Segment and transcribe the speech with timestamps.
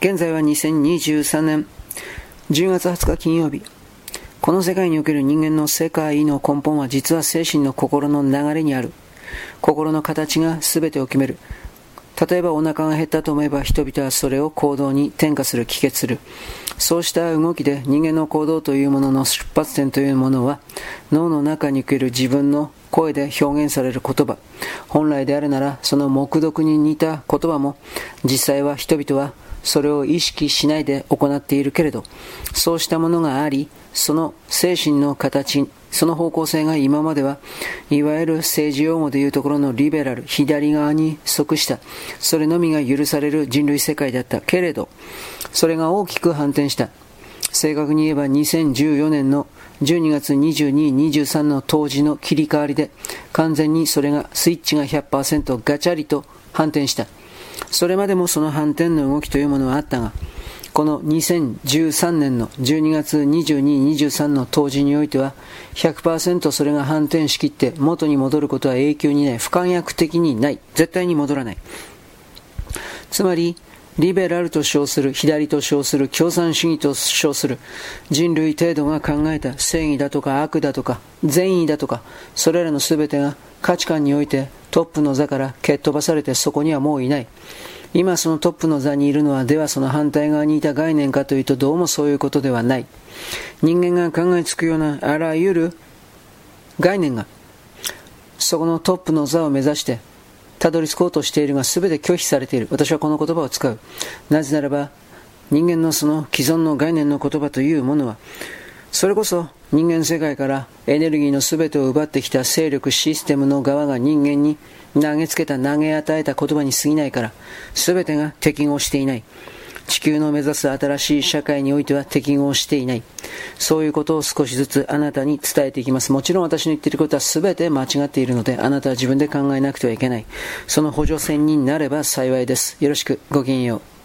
[0.00, 1.66] 現在は2023年
[2.52, 3.64] 10月20日金曜日。
[4.40, 8.92] この世界における人間の世界の根本は実は精神の心の流れにある。
[9.60, 11.36] 心の形が全てを決める。
[12.30, 16.20] 例えばお腹が減ったと思えば人々はそれを行動に転化する、帰結する。
[16.78, 20.60] そうした動きで人間の行動というものの出発点というものは
[21.10, 24.36] 脳の中における自分の声で表現される言葉。
[24.88, 27.76] 本来であるならその目読に似た言葉も
[28.24, 29.32] 実際は人々は
[29.62, 32.04] それを意識しないで行っているけれど、
[32.54, 37.38] そうしたものがあり、その精神の形、その方向性が今までは、
[37.90, 41.80] いわゆる政治用語でいうところのリベラル、左側に即した、
[42.18, 44.88] それのみが許される人類世界だったけれど、
[45.52, 46.88] それが大きく反転した。
[47.52, 49.46] 正確に言えば2014年の
[49.82, 52.90] 12月22、23の当時の切り替わりで、
[53.32, 57.06] 完全にそれがスイッチが100%ガチャリと反転した。
[57.70, 60.12] それまでもその反転の動きというものはあったが、
[60.72, 65.34] この2013年の12月22、23の当時においては
[65.74, 69.38] 100%それが反転しきって元に戻ることは永久にない。
[69.38, 70.58] 不可逆的にない。
[70.74, 71.58] 絶対に戻らない。
[73.10, 73.56] つまり、
[73.98, 77.58] リベラルと称する、左と称する、共産主義と称する、
[78.10, 82.02] 人類程度が考えた正義だとか悪だとか、善意だとか、
[82.34, 87.26] それらの全てが価値観においてトップの座から蹴っ飛ばされてそこにはもういない。
[87.94, 92.86] 今そのトップの座にいるのは、ではその反対側にいた概念かというと、どうもそういうことではない。
[93.62, 95.76] 人間が考えつくようなあらゆる
[96.78, 97.26] 概念が、
[98.38, 99.98] そこのトップの座を目指して、
[100.58, 102.68] たどり着こうとしているが全て拒否されている。
[102.70, 103.78] 私はこの言葉を使う。
[104.30, 104.90] なぜならば、
[105.50, 108.16] 人間のその既存の概念の言葉というものは、
[108.92, 114.56] それこそ人間世界からエネルギーの全てを奪ってきた勢力システムの側が人間に
[114.94, 117.32] 投げつけた投げ与えた言葉に過ぎないから、
[117.74, 119.24] 全てが適合していない。
[119.88, 123.02] 地球の目指す新しい社会においては適合していない。
[123.58, 126.12] そういうことを少しずつあなたに伝えていきます。
[126.12, 130.26] もちろん私の言っていることは全て間違っているので、あなたは自分で考えなくてはいけない。
[130.66, 132.76] その補助線になれば幸いです。
[132.80, 133.97] よろしく、ごきげんよう。